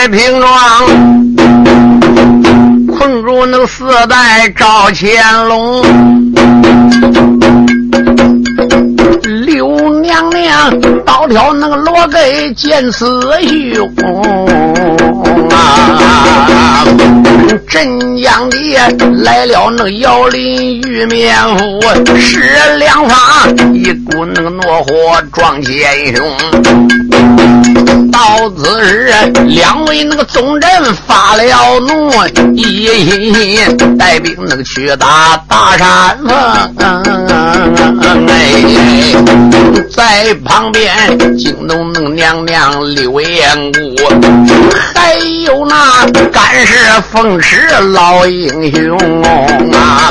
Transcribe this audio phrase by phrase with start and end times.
[0.00, 0.86] 太平庄，
[2.86, 5.82] 困住那四代赵乾隆。
[9.44, 13.04] 刘娘娘倒挑那个罗给见此
[13.74, 13.92] 兄
[15.50, 16.84] 啊！
[17.68, 18.78] 镇江的
[19.24, 21.80] 来了那个姚林玉面夫，
[22.16, 22.38] 使
[22.78, 26.24] 两法一股那个怒火撞前胸。
[28.12, 29.12] 到此时，
[29.46, 32.10] 两位那个宗人发了怒，
[32.54, 36.28] 一心心带兵那个去打大山峰。
[39.90, 43.80] 在旁边惊动那个娘娘刘延姑，
[44.94, 45.14] 还
[45.44, 46.76] 有那干事
[47.10, 48.96] 奉持老英雄
[49.72, 50.10] 啊。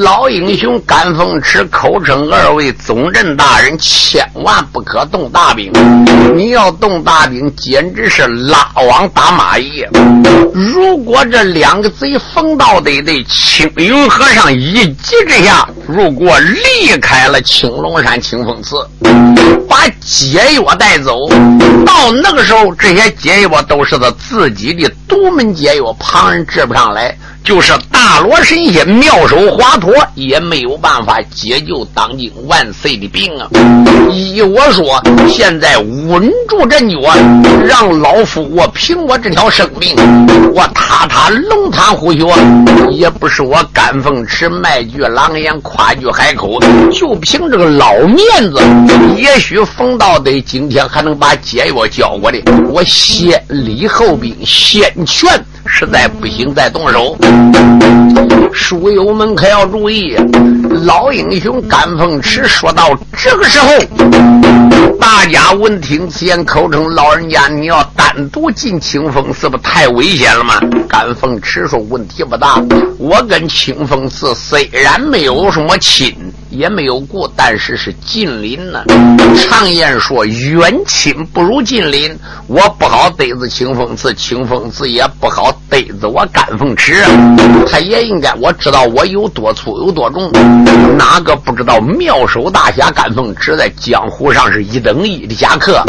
[0.00, 5.70] 老英雄甘凤池口称二位总镇大人，千万不可动大兵。
[6.34, 9.86] 你要动大兵，简直是拉网打马爷。
[10.54, 18.88] 如果这两个贼逢到得的，青云和尚一急之下，如果离开了青龙山清风寺，
[19.68, 21.18] 把解药带走，
[21.84, 27.14] 到那个时候，这些解药都是他自己的独门解药，旁人治不上来。
[27.44, 27.72] 就是
[28.04, 33.48] 大罗神仙妙手华佗也没有办法解救当今万岁的病啊！
[34.10, 36.98] 依我说，现在稳住阵脚，
[37.64, 39.94] 让老夫我凭我这条生命，
[40.52, 42.26] 我踏踏龙潭虎穴，
[42.90, 46.58] 也不是我甘凤池卖句狼言夸句海口，
[46.90, 48.18] 就凭这个老面
[48.50, 48.60] 子，
[49.16, 55.30] 也许冯道德今天还能把解药交过来，我先礼后兵，先劝。
[55.64, 57.16] 实在不行，再动手。
[58.52, 60.16] 书友们可要注意，
[60.84, 63.68] 老英雄甘凤池说到这个时候，
[65.00, 70.60] 大家闻听此言，口称老人家，你要单独进清风寺，不太危险了吗？
[70.88, 72.62] 甘凤池说问题不大，
[72.98, 76.14] 我跟清风寺虽然没有什么亲。
[76.52, 78.84] 也没有故，但是是近邻呢。
[79.36, 82.14] 常言说，远亲不如近邻。
[82.46, 87.02] 我不好得罪清风寺，清风寺也不好得罪我甘凤池。
[87.66, 90.30] 他也应该我知道我有多粗有多重，
[90.98, 95.82] 哪个不知道妙手大侠甘凤池在江湖上是一等一的侠客。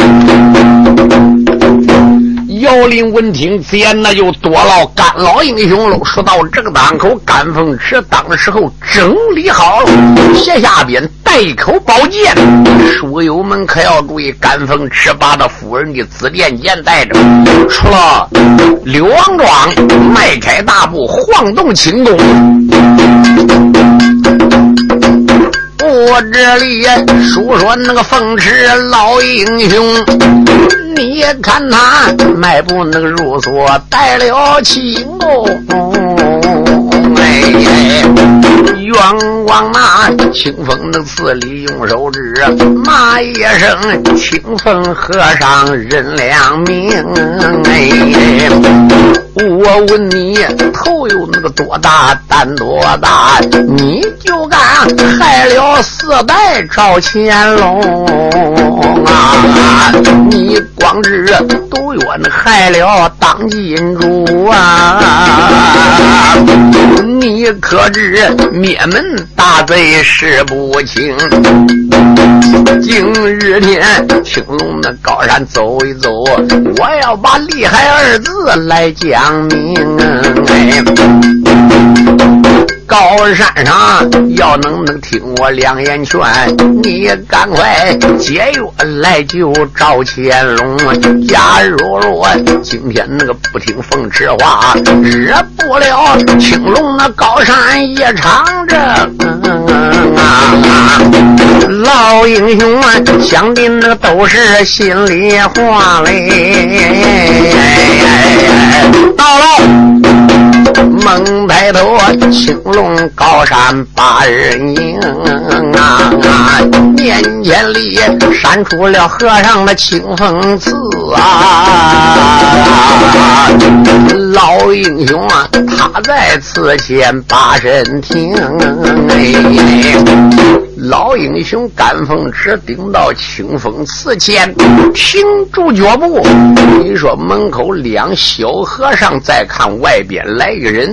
[2.61, 5.97] 姚林闻听此言，那就多劳甘老英雄了。
[6.03, 9.89] 说到这个当口，甘凤池当时候整理好了，
[10.35, 12.35] 斜下边带一口宝剑。
[12.91, 17.16] 书友们可要注意，甘凤池把他夫人的紫电剑带着，
[17.69, 18.29] 出了
[18.83, 22.17] 柳王庄，迈开大步，晃动轻功。
[25.93, 26.83] 我这里
[27.21, 29.85] 述说那个凤池老英雄。
[30.95, 35.47] 你看他迈步那个入所带了轻功，
[37.15, 38.03] 哎，
[38.75, 42.33] 冤枉那清风那寺里用手指
[42.83, 46.91] 骂一声清风和尚认良命，
[47.65, 49.22] 哎。
[49.35, 50.38] 我问你，
[50.71, 53.39] 头有那个多大，胆多大？
[53.67, 54.59] 你就敢
[55.19, 58.05] 害了四代赵乾隆
[59.05, 59.91] 啊！
[60.29, 61.25] 你光知
[61.71, 65.01] 都冤害了当今主啊！
[67.19, 71.17] 你可知灭门大贼事不轻？
[72.81, 73.83] 今日天
[74.23, 76.11] 青龙那高山走一走，
[76.77, 78.31] 我要把厉害二字
[78.67, 79.97] 来讲明。
[80.47, 80.84] 哎，
[82.85, 82.97] 高
[83.34, 83.75] 山上
[84.35, 86.19] 要能能听我两言劝，
[86.84, 90.78] 你赶快解约来救赵乾隆。
[91.28, 92.28] 假如若
[92.62, 99.09] 今天那个不听凤池话，惹不了青龙那高山夜长着。
[101.68, 107.56] 老英雄啊，想的那都是心里话嘞。
[109.18, 109.44] 到了，
[111.03, 111.97] 猛抬头，
[112.31, 115.00] 青龙高山把人迎
[115.77, 116.61] 啊！
[116.95, 118.00] 面前里
[118.33, 120.71] 闪出了和尚的清风刺
[121.15, 121.67] 啊！
[124.33, 128.33] 老英雄啊，他在此前把身停
[129.09, 129.33] 哎。
[130.77, 134.53] 老英雄甘凤池顶到清风寺前，
[134.94, 135.21] 停
[135.51, 136.21] 住脚步。
[136.83, 140.93] 你说门口两小和尚在看外边来个人，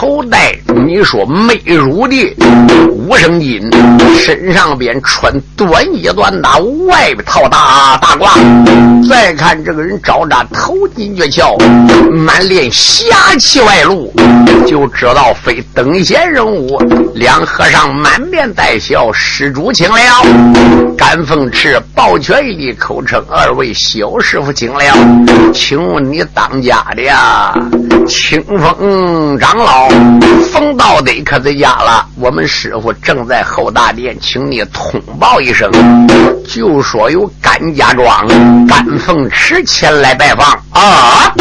[0.00, 0.54] 头戴
[0.86, 2.36] 你说美乳的
[2.88, 3.60] 五生金，
[4.16, 6.56] 身上边穿短衣短打，
[6.86, 9.08] 外边套大大褂。
[9.08, 11.58] 再看这个人招扎头巾诀窍，
[12.12, 13.04] 满脸侠
[13.40, 14.14] 气外露，
[14.68, 16.80] 就知道非等闲人物。
[17.16, 19.98] 两和尚满面带笑，施主请了。
[20.96, 24.78] 甘凤池抱拳一礼，口称二位小师傅请了。
[25.52, 27.52] 请问你当家的呀？
[28.06, 29.87] 清风长老
[30.52, 32.06] 冯道德可在家了？
[32.16, 35.70] 我们师傅正在后大殿，请你通报一声，
[36.46, 38.26] 就说有甘家庄
[38.66, 41.32] 甘凤池前来拜访啊！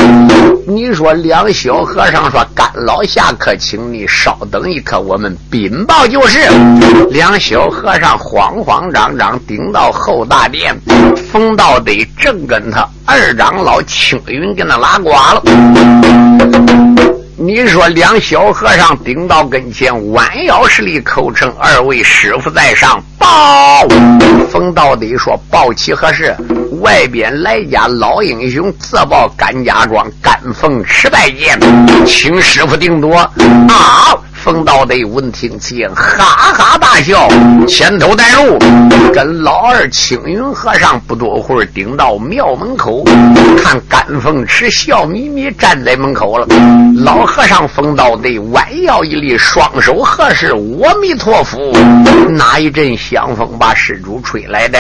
[0.68, 6.40] 你说两小和尚说甘老下可，请你稍等一刻，我们禀报就是。
[7.10, 10.78] 两小和尚慌慌张张顶到后大殿，
[11.32, 15.42] 冯道德正跟他二长老青云跟他拉呱了。
[17.40, 23.88] 你说两小和尚顶到跟前，弯腰施礼，叩称二位师傅在上，报。
[24.50, 26.36] 冯道德说：“报起何事？
[26.82, 31.60] 外边来家老英雄自报甘家庄甘凤池拜见，
[32.08, 33.16] 请师傅定夺。”
[33.70, 34.18] 啊！
[34.48, 37.28] 冯道德闻听此言，哈哈大笑，
[37.68, 38.58] 牵头带路，
[39.14, 43.04] 跟老二青云和尚不多会儿顶到庙门口，
[43.62, 46.48] 看甘凤池笑眯眯站在门口了。
[46.96, 51.60] 老和尚冯道德弯腰一立，双手合十：“阿弥陀佛。”
[52.32, 54.80] 哪一阵香风把施主吹来的？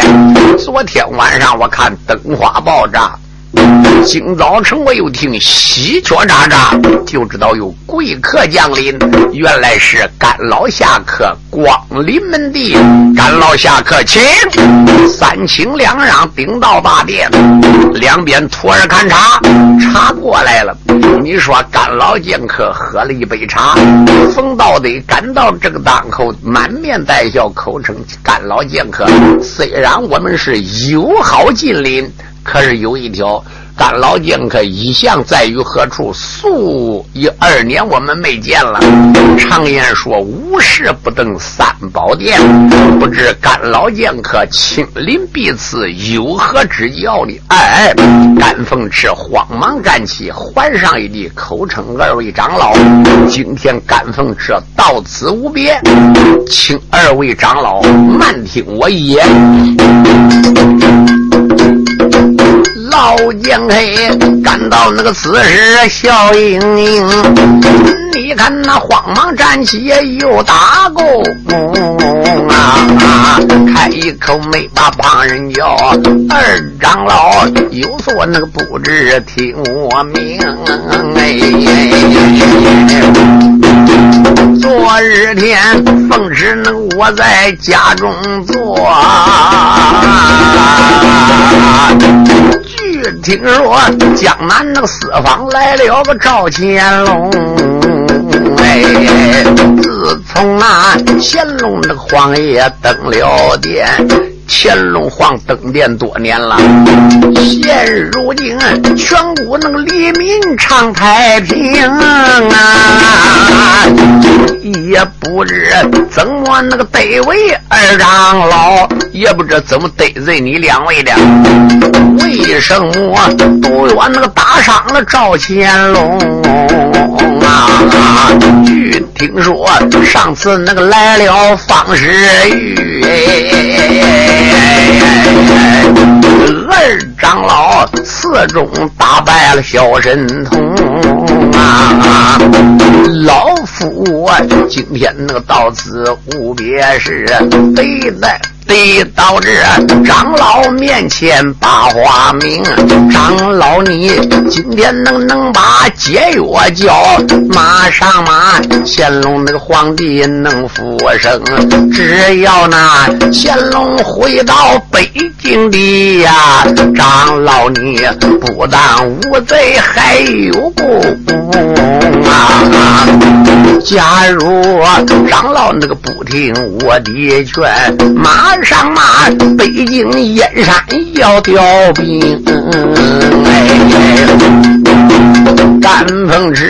[0.57, 3.11] 昨天晚上我看灯花爆炸。
[4.05, 8.97] 今早晨我又听喜鹊喳喳，就知道有贵客降临。
[9.31, 11.73] 原来是甘老下客光
[12.05, 12.73] 临门第，
[13.15, 14.21] 甘老下客请。
[15.07, 17.29] 三请两让，顶到大殿，
[17.93, 19.39] 两边徒儿看茶，
[19.81, 20.75] 茶过来了。
[21.21, 23.75] 你说甘老见客喝了一杯茶，
[24.33, 29.07] 冯道德赶到这个当口，满面带笑，口称甘老见客。
[29.41, 30.59] 虽然我们是
[30.89, 32.09] 友好近邻。
[32.47, 33.43] 可是有一条，
[33.75, 36.13] 干老剑客一向在于何处？
[36.13, 38.79] 数一二年我们没见了。
[39.37, 42.39] 常言说无事不登三宝殿，
[42.99, 47.37] 不知干老剑客亲临彼此有何指教呢？
[47.49, 47.93] 哎，
[48.39, 52.73] 甘凤池慌忙站起，还上一礼，口称二位长老，
[53.27, 55.77] 今天甘凤池到此无别，
[56.49, 59.27] 请二位长老慢听我言。
[62.97, 63.75] 老剑客
[64.43, 67.07] 赶到那个此时笑盈盈，
[68.15, 69.85] 你看那慌忙站起
[70.19, 71.23] 又打躬
[72.49, 73.39] 啊，
[73.71, 75.77] 开一口没把旁人叫。
[76.27, 80.39] 二长老有所那个不知听我命
[81.15, 81.37] 哎。
[84.59, 88.11] 昨日天奉旨那我在家中
[88.47, 88.75] 坐。
[93.23, 93.77] 听说
[94.15, 97.29] 江南那个四方来了个赵乾隆，
[98.57, 99.43] 哎，
[99.81, 103.87] 自从那乾隆那个皇爷登了殿。
[104.49, 106.57] 乾隆皇登殿多年了，
[107.35, 108.57] 现如今
[108.95, 112.41] 全国那个黎民唱太平啊，
[114.89, 115.69] 也不知
[116.09, 121.11] 怎么那个得罪二长老，也不知怎么得罪你两位的，
[122.23, 123.29] 为什么
[123.61, 126.17] 都怨那个打伤了赵乾隆
[127.41, 128.31] 啊？
[128.65, 129.69] 据听说
[130.03, 132.07] 上次那个来了方世
[132.49, 133.03] 玉。
[136.69, 138.67] 二长老四中
[138.97, 140.73] 打败了小神童
[141.51, 142.37] 啊！
[143.25, 144.29] 老夫
[144.69, 146.05] 今天那个到此
[146.35, 147.25] 无别事，
[147.75, 148.39] 得在。
[148.67, 149.49] 得到这
[150.03, 152.61] 长老面前把话明，
[153.09, 154.11] 长老你
[154.49, 156.93] 今天能能把解药交，
[157.47, 161.41] 马上马乾隆那个皇帝能复生，
[161.93, 165.09] 只要那乾隆回到北
[165.41, 168.01] 京的呀，长老你
[168.41, 171.01] 不但无罪还有功
[172.25, 173.56] 啊！
[173.83, 174.61] 假如
[175.27, 178.47] 长老那个不听我的劝，马。
[178.63, 180.73] 上马，北京燕山
[181.13, 182.43] 要调兵。
[185.87, 186.65] 甘凤池，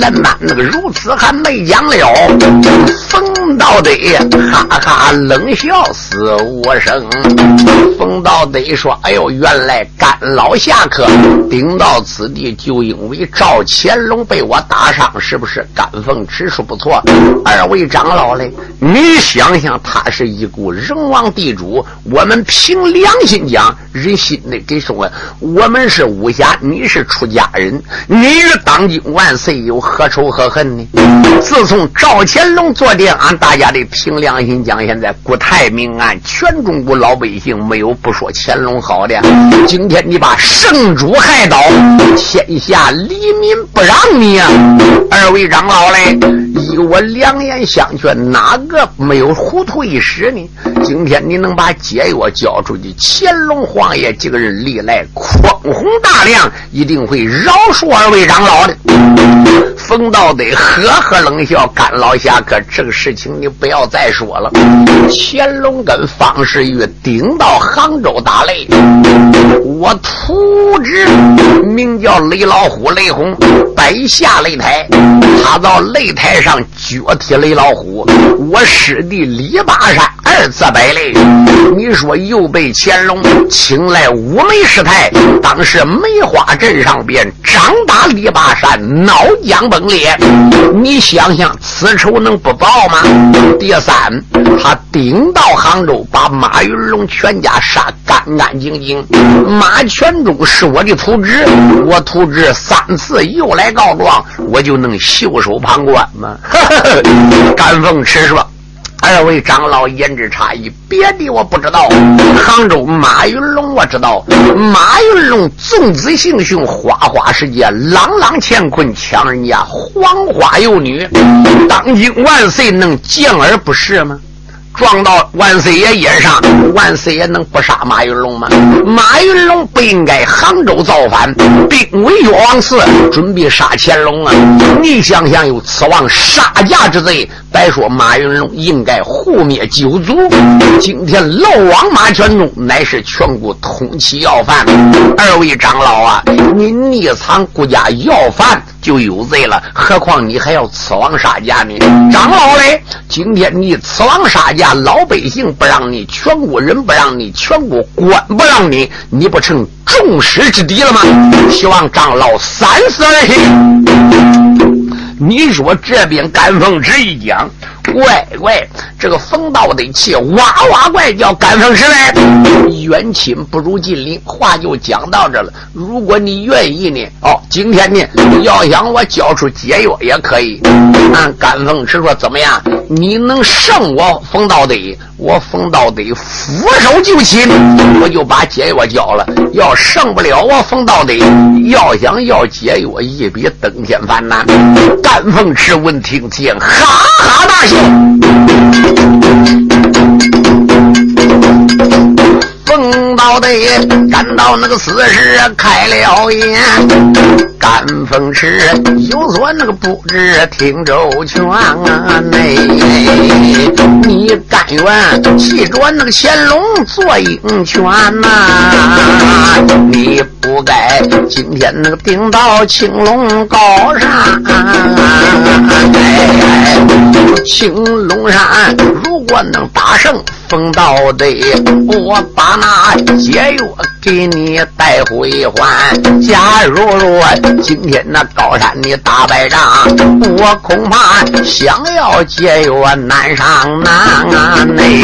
[0.00, 1.96] 人马那个如此还没讲了。
[3.10, 3.90] 冯道德
[4.50, 7.06] 哈哈冷笑死无生。
[7.98, 11.06] 冯道德说：“哎呦，原来干老侠客
[11.50, 15.66] 顶到此地，就因为赵乾隆被我打伤，是不是？
[15.74, 17.02] 甘凤池说不错。
[17.44, 25.06] 二位长老嘞，你想想，他是一股人王地主，我们凭良心讲，人心的给说，
[25.38, 30.86] 我们是武侠，你是出家人，你当今万岁有何仇何恨呢？
[31.40, 39.20] 自从赵乾隆坐殿，俺大家的凭良心讲，现在国泰民安，全中国老百姓没有不说乾隆好的。
[39.66, 41.58] 今天你把圣主害倒，
[42.16, 44.48] 天下黎民不让你啊！
[45.10, 46.18] 二位长老嘞，
[46.54, 50.48] 以我良言相劝，哪个没有糊涂一时呢？
[50.84, 58.76] 今天你能把解药交出去，乾隆皇爷这个人历来宽宏大量，一定会饶恕二位长老的。
[59.76, 64.50] 冯道德呵呵冷笑：“干老侠客，这个事情你不要再说了。
[65.10, 68.66] 乾隆跟方世玉顶到杭州打擂，
[69.62, 71.06] 我图纸
[71.64, 73.36] 名叫雷老虎雷轰，
[73.76, 74.88] 摆下擂台，
[75.42, 78.08] 他到擂台上脚踢雷老虎，
[78.50, 81.14] 我师弟李八山二次摆擂。
[81.76, 83.20] 你说又被乾隆
[83.50, 85.10] 请来五梅师太，
[85.42, 90.14] 当时梅花镇上边掌打李八山，脑浆。”崩裂，
[90.74, 92.98] 你想想，此仇能不报吗？
[93.58, 94.22] 第三，
[94.62, 99.02] 他顶到杭州，把马云龙全家杀干干净净。
[99.58, 101.46] 马全忠是我的徒侄，
[101.86, 106.36] 我徒侄三次又来告状，我就能袖手旁观吗？
[107.56, 108.46] 甘凤池说。
[109.06, 111.86] 二位长老言之差异，别的我不知道。
[112.42, 114.24] 杭州马云龙我知道，
[114.72, 121.06] 马云龙纵子行凶，花花世界，朗朗乾坤，抢人家黄花幼女。
[121.68, 124.18] 当今万岁能见而不赦吗？
[124.74, 126.42] 撞到万岁爷眼上，
[126.74, 128.48] 万岁爷能不杀马云龙吗？
[128.84, 131.32] 马云龙不应该杭州造反，
[131.68, 132.80] 兵围越王寺，
[133.12, 134.34] 准备杀乾隆啊！
[134.82, 140.12] 你想想，有此王杀驾之罪，白说马云龙应该护灭九族。
[140.80, 144.66] 今天漏网马全忠乃是全国通缉要犯，
[145.16, 146.22] 二位长老啊，
[146.56, 148.60] 你匿藏国家要犯。
[148.84, 151.74] 就有罪了，何况你还要刺王杀驾呢？
[152.12, 161.00] 长老嘞，今天你刺王杀驾，老百姓不让你，全国人不让你，全国官不让你，你不成众矢之的了吗？
[161.50, 163.84] 希望长老三思而行。
[165.18, 167.48] 你说这边甘凤池一讲。
[167.94, 172.12] 乖乖，这个冯道的气哇哇怪叫，干风时来，
[172.82, 175.52] 远亲不如近邻，话就讲到这了。
[175.72, 178.00] 如果你愿意呢，哦，今天呢，
[178.42, 180.60] 要想我交出解药也可以。
[181.14, 182.60] 按甘凤池说怎么样？
[182.88, 184.74] 你能胜我冯道德，
[185.16, 187.48] 我冯道德俯首就擒，
[188.02, 189.26] 我就把解药交了。
[189.52, 191.14] 要胜不了我冯道德，
[191.70, 194.44] 要想要解药，一笔登天翻难。
[195.02, 197.76] 甘凤池闻听见，哈哈大笑。
[202.66, 203.03] 冯
[203.34, 203.48] 道德
[204.12, 206.56] 赶到那个死时开了眼，
[207.58, 208.60] 甘风池
[209.10, 212.22] 有所那个不知听周全啊！
[212.30, 212.54] 内
[214.04, 217.82] 你甘愿骑着那个乾隆做鹰犬
[218.20, 218.28] 呐？
[219.90, 223.58] 你不该今天那个顶到青龙高
[223.98, 224.40] 山。
[227.44, 227.74] 青
[228.06, 230.22] 龙山如果能打胜。
[230.46, 231.24] 冯道德，
[231.88, 233.64] 我把那解药
[234.02, 235.96] 给你带回还。
[236.20, 237.24] 假如若
[237.62, 239.58] 今天那高山你打败仗，
[240.36, 243.94] 我恐怕想要解药难上难
[244.30, 244.62] 啊！
[244.64, 245.00] 内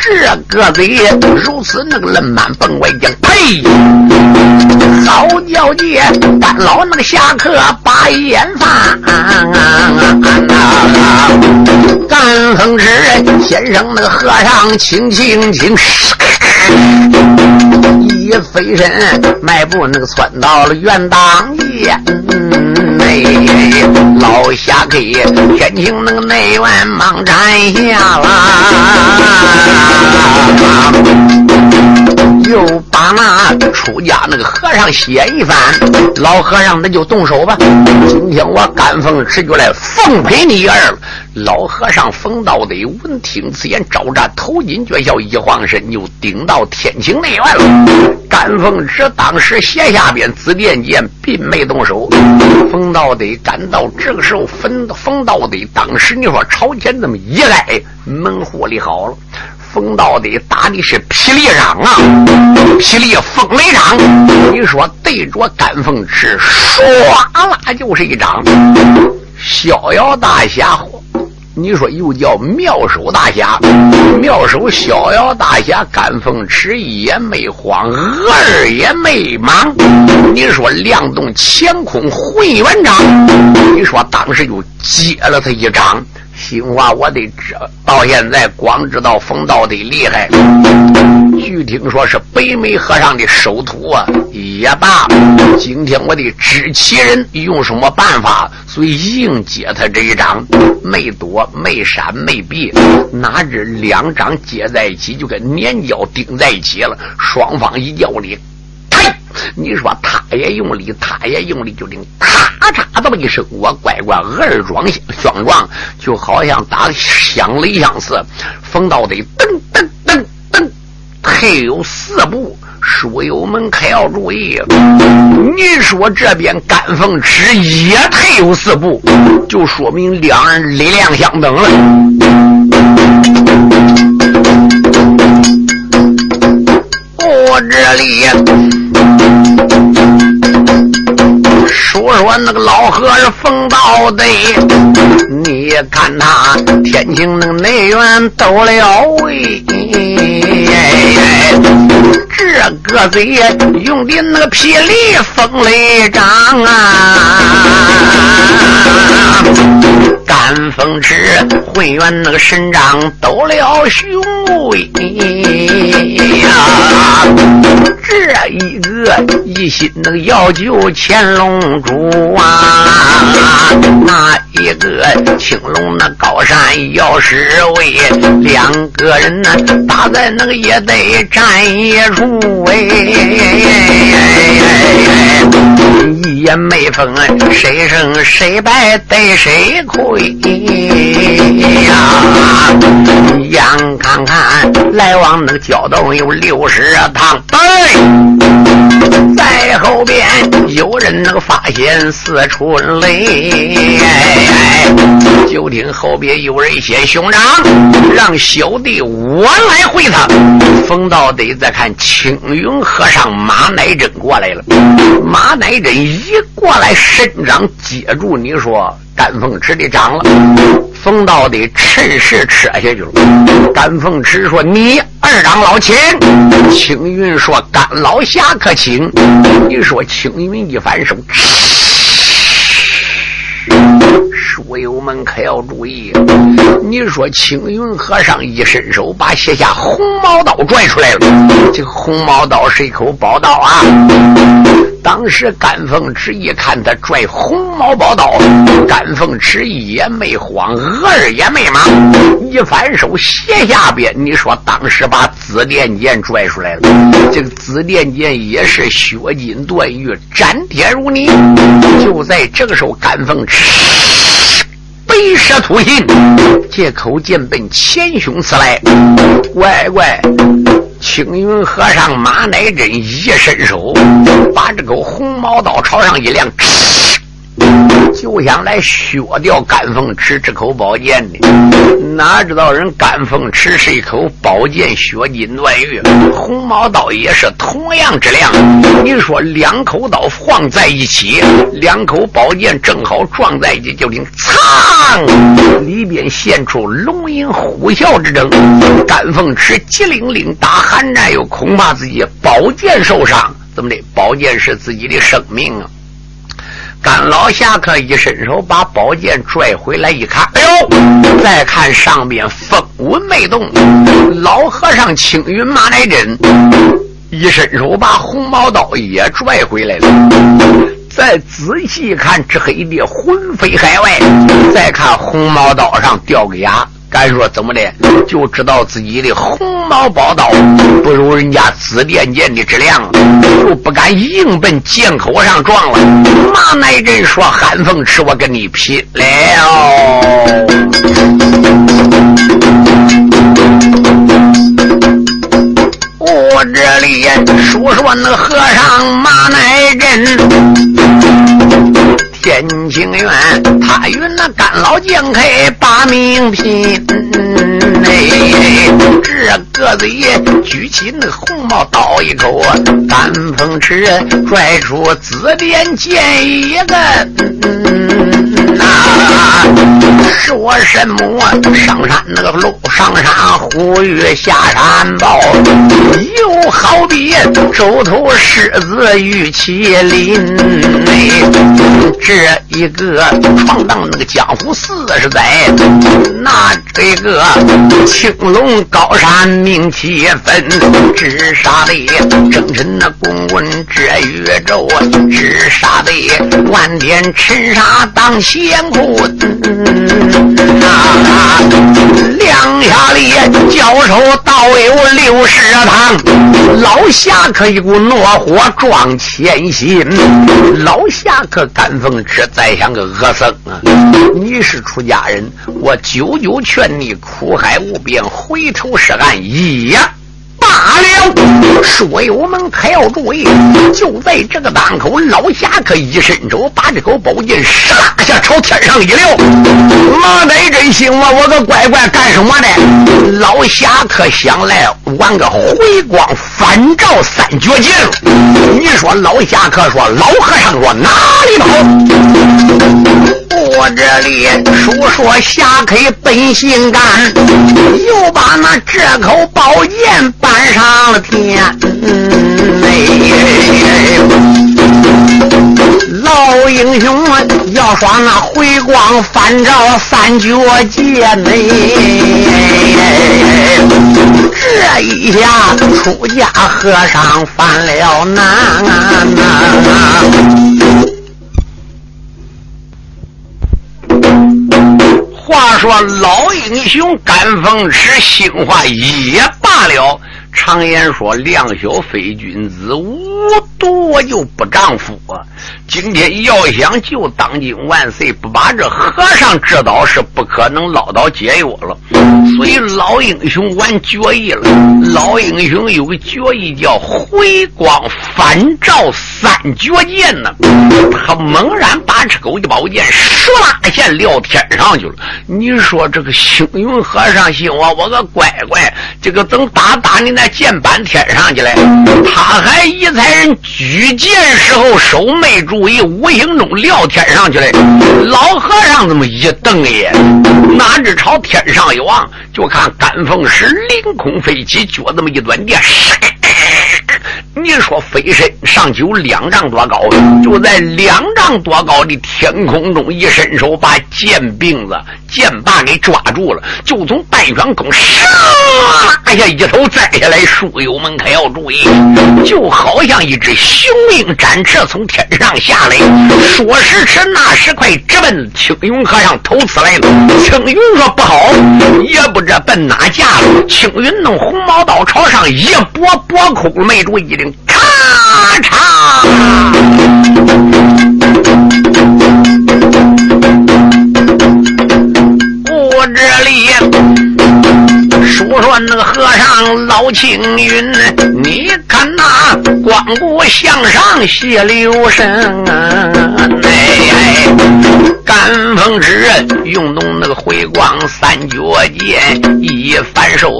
[0.00, 0.96] 这个贼
[1.44, 3.64] 如此那个冷板蹦外将，呸！
[5.04, 6.02] 好叫姐
[6.40, 9.00] 干老那个侠客把眼翻。
[12.08, 12.86] 干风时
[13.42, 13.84] 先生。
[13.94, 15.74] 那个和尚请请请，
[18.00, 18.90] 一飞身，
[19.42, 22.02] 迈步那个窜到了元当间。
[22.98, 23.24] 内
[24.20, 27.32] 老侠客天庭那个内院忙摘
[27.72, 28.28] 下了，
[32.48, 32.82] 又
[33.12, 35.56] 那出家那个和尚写一番，
[36.16, 37.56] 老和尚那就动手吧。
[38.08, 40.98] 今天我甘凤池就来奉陪你儿。
[41.34, 48.16] 老和尚冯道德闻听此言，招展头巾绝笑，一晃身就顶到天庭内院了。
[48.28, 52.08] 甘凤池当时斜下边紫电剑，并没动手。
[52.70, 59.16] 冯道德赶到这个时候，冯冯道德当时你说朝前这么一来，门户里好了。
[59.76, 62.00] 冯道德打的是霹雳掌啊，
[62.80, 63.94] 霹雳风雷掌。
[64.50, 66.80] 你说对着甘凤池，唰
[67.34, 68.42] 啦就是一掌。
[69.38, 70.80] 逍遥大侠，
[71.54, 73.58] 你说又叫妙手大侠，
[74.18, 79.74] 妙手逍遥大侠甘凤池也没慌，二也没忙。
[80.34, 82.94] 你说亮动乾坤混元掌，
[83.76, 86.02] 你说当时就接了他一掌。
[86.36, 90.28] 心话我得知，到现在光知道冯道的厉害，
[91.40, 95.08] 据听说是北美和尚的首徒啊，也罢。
[95.58, 100.44] 今天我得知其人用什么办法，所以硬接他这一掌，
[100.84, 102.70] 没躲没闪没避，
[103.10, 106.96] 哪知两掌接在一起，就跟粘胶钉在一起了。
[107.18, 108.38] 双方一较力。
[109.54, 114.84] 你说他也用力，他也用力，就听咔嚓这么一声，我乖乖，二壮
[115.22, 118.20] 相撞，就好像打响雷相似。
[118.62, 120.68] 冯道德噔噔噔噔，
[121.22, 124.60] 退有四步，书友们可要注意。
[125.56, 129.00] 你说这边甘凤池也退有四步，
[129.48, 131.68] 就说明两人力量相等了。
[137.18, 138.85] 我这里。
[141.96, 144.22] 说说那个老和尚冯道的，
[145.42, 149.64] 你看他天津那内院斗了位，
[152.86, 153.36] 个贼
[153.84, 154.94] 用的那个霹雳
[155.34, 156.22] 风雷掌
[156.62, 156.72] 啊！
[160.24, 161.14] 甘风池
[161.66, 164.08] 混元那个神掌斗了雄
[164.68, 164.82] 威
[166.40, 166.48] 呀！
[168.08, 172.86] 这一个一心那个要救乾隆主啊，
[174.06, 176.58] 那一个青龙那高山
[176.94, 177.96] 要是为
[178.40, 179.50] 两个人呢，
[179.86, 181.44] 打在那个也得站
[181.78, 182.74] 一处哎，
[186.24, 187.08] 也没分
[187.52, 190.34] 谁胜谁败得谁亏
[191.84, 192.72] 呀！
[193.50, 193.62] 眼
[193.98, 196.82] 看看来往那个交道有六十
[197.14, 197.94] 趟哎，
[199.36, 200.26] 在后边
[200.68, 203.98] 有人那个发现四处雷，
[204.46, 207.42] 哎就听后边有人写兄长，
[208.14, 210.26] 让小弟我来回他。
[210.86, 214.62] 冯道德再看青云和尚马乃真过来了，
[215.24, 216.20] 马乃真一
[216.54, 218.96] 过来，伸掌接住，你说。
[219.16, 220.22] 甘凤池的掌了，
[220.92, 223.08] 冯道的趁势扯下去了。
[223.74, 225.96] 甘凤池说：“你二长老请。”
[226.70, 229.10] 青云说：“甘老侠可请。”
[229.70, 231.16] 你说青云一反手。
[234.56, 236.10] 书友们可要注意，
[236.82, 241.18] 你说青云和尚一伸手，把卸下红毛刀拽出来了。
[241.74, 243.82] 这个红毛刀是一口宝刀啊！
[245.02, 248.38] 当时甘凤池一看他拽红毛宝刀，
[248.88, 256.80] 甘凤池也没慌，额儿也没忙，一反手斜下边，你说当时把紫电剑拽出来了。
[257.30, 261.30] 这个紫电剑也是削金断玉，斩铁如泥。
[262.02, 263.66] 就在这个时候，甘凤池。
[265.16, 266.06] 飞蛇吐信，
[266.70, 268.78] 借口剑奔前胸刺来。
[269.54, 270.20] 乖乖，
[271.00, 273.94] 青云和尚马乃真一伸手，
[274.54, 276.46] 把这口红毛刀朝上一亮。
[278.14, 281.48] 就想来削掉甘凤池这口宝剑的，
[282.14, 286.00] 哪知道人甘凤池是一口宝剑，削金断玉，
[286.32, 288.50] 红毛刀也是同样质量。
[289.04, 291.42] 你说两口刀放在一起，
[291.72, 298.48] 两口宝剑正好撞在一起，就听“噌”，里边现出龙吟虎啸之声。
[299.06, 303.96] 甘凤池急灵灵打寒战，又恐怕自己宝剑受伤，怎么的？
[304.14, 305.88] 宝剑是自己的生命啊！
[307.06, 311.40] 三老侠客一伸手，把宝剑拽回来，一看，哎呦！
[311.40, 313.70] 再看上边风纹没动。
[314.42, 316.36] 老和尚青云马乃真
[317.30, 320.08] 一伸手，把红毛刀也拽回来了。
[321.08, 324.18] 再仔细看，这黑的魂飞海外。
[324.74, 327.80] 再看红毛刀上掉个牙，敢说怎么的？
[328.26, 329.56] 就知道自己的红
[329.88, 330.50] 毛宝刀
[331.02, 333.10] 不如人家紫电剑的质量，
[333.62, 335.98] 就不敢硬奔剑口上撞了。
[336.52, 339.24] 马乃真说：“韩凤池，我跟你拼了！”
[346.18, 347.24] 我这里
[347.62, 351.05] 说说那和尚马乃真。
[352.46, 353.28] 天清院，
[353.82, 357.04] 他与那干老将开把命拼，
[358.04, 358.88] 哎，
[359.20, 362.62] 这个子也举起那红帽倒一口，
[363.08, 364.06] 丹凤尺
[364.48, 367.34] 拽出紫电剑一根。
[370.30, 375.40] 说什么上山那个路，上山呼吁下山报，
[376.38, 377.34] 又好比
[377.74, 380.56] 周头狮子与麒麟。
[382.22, 382.34] 这
[382.68, 383.22] 一个
[383.56, 385.70] 闯荡那个江湖四十载，
[386.42, 387.42] 那这个
[388.06, 390.68] 青龙高山名气分，
[391.14, 391.94] 直杀的
[392.50, 394.86] 征尘那滚滚这宇宙，
[395.30, 396.10] 直杀的
[396.70, 399.16] 万天尘沙当先库。
[400.82, 402.05] 啊！
[402.26, 403.30] 两下里
[403.70, 410.04] 交手倒有六十趟，老侠客一股怒火撞前心。
[410.84, 413.80] 老侠客甘风吃再像个恶僧啊！
[414.34, 415.48] 你是出家人，
[415.80, 420.12] 我久久劝你苦海无边，回头是岸一呀！
[420.66, 423.46] 罢了，书友们可要注意！
[423.94, 429.36] 就在这个当口，老侠客一伸手，把这口宝剑唰下朝天上一撂。
[430.20, 432.68] 马乃真心话，我个乖乖干什么的？
[433.38, 437.94] 老侠客想来玩个回光返照三绝剑。
[438.78, 441.08] 你说老侠客说，老和尚说哪
[441.46, 441.66] 里跑？
[443.78, 447.02] 我这里说说侠客本性干，
[448.06, 451.62] 又把那这口宝剑搬上了天。
[456.22, 457.24] 老英雄
[457.72, 459.72] 要耍那回光返照
[460.10, 460.48] 三绝
[460.90, 461.50] 剑呢，
[464.52, 468.44] 这一下出家和尚犯了难。
[475.34, 480.20] 话说老英雄甘风池心话也罢了。
[480.56, 483.20] 常言说：“量小非君子，无
[483.78, 485.16] 毒就不丈夫。”
[485.86, 491.96] 今天要想救当今万岁，不把这和尚知道是不可能捞到解药了。
[492.56, 494.68] 所以老英雄玩绝艺了。
[495.14, 497.88] 老英雄有个绝艺叫回光
[498.34, 500.50] 返照三绝剑呢。
[501.26, 503.04] 他猛然拔出狗的宝剑
[503.46, 505.14] 唰啦一下撂天上去了。
[505.46, 510.44] 你说这个星云和尚信我，我个乖乖，这个等打打你那。
[510.56, 511.70] 剑板天上去了，
[512.24, 517.66] 他还一才人举剑时候手没注意，无形中撂天上去了。
[518.24, 520.14] 老和尚这么一瞪眼，
[520.78, 525.78] 哪知朝天上一望，就看干风石凌空飞起，脚这么一端电。
[527.58, 529.98] 你说飞身上就两丈多高，
[530.44, 534.94] 就在两丈多高的天空中一伸手，把剑柄子、
[535.26, 537.96] 剑把给抓住了，就从半圆空唰
[539.32, 540.36] 一下一头栽下来。
[540.44, 541.88] 书友们可要注意，
[542.44, 545.96] 就好像一只雄鹰展翅从天上下来，
[546.38, 550.08] 说时迟，那时快，直奔青云和尚头刺来了。
[550.38, 551.50] 青云说不好，
[552.04, 553.64] 也不知奔哪架了。
[553.66, 557.74] 青云弄红毛刀朝上一拨，拨空没注意的咔
[558.60, 558.70] 嚓！
[565.70, 566.68] 我这里。
[568.24, 570.92] 说说那个和尚老青云，
[571.42, 575.64] 你看那光顾向上写留声，
[577.36, 577.46] 哎，
[578.24, 579.26] 干风之
[579.64, 581.58] 用动那个回光三绝
[581.98, 583.50] 剑，一反手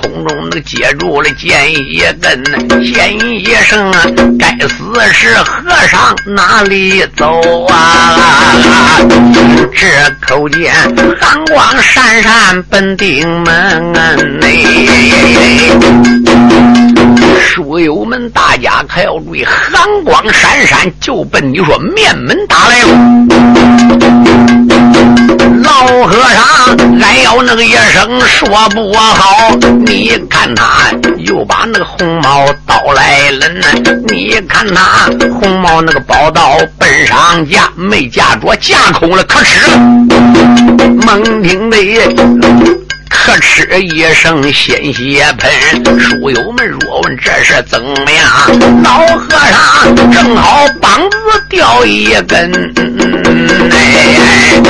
[0.00, 2.42] 空中那个接住了剑一根，
[2.82, 3.92] 剑一声，
[4.38, 8.96] 该死是和尚哪里走啊？
[9.74, 9.86] 这
[10.26, 10.72] 口剑
[11.20, 14.38] 寒光闪闪奔定门。
[14.40, 14.64] 内，
[17.48, 22.88] 书友们，大家可要注意，寒光闪闪，就奔你说面门打来了。
[25.64, 29.50] 老和尚，俺要那个一声说不好，
[29.84, 33.66] 你看他又把那个红毛刀来了呢。
[34.06, 35.08] 你看他
[35.40, 39.78] 红毛那个宝刀奔上架，没架着，架空了，可耻了。
[41.06, 42.87] 猛听的。
[43.10, 45.50] 呵哧一声鲜血喷。
[45.98, 48.82] 书友们若问这是怎么样？
[48.82, 51.16] 老和尚正好膀子
[51.48, 52.50] 掉一根。
[53.70, 54.60] 哎，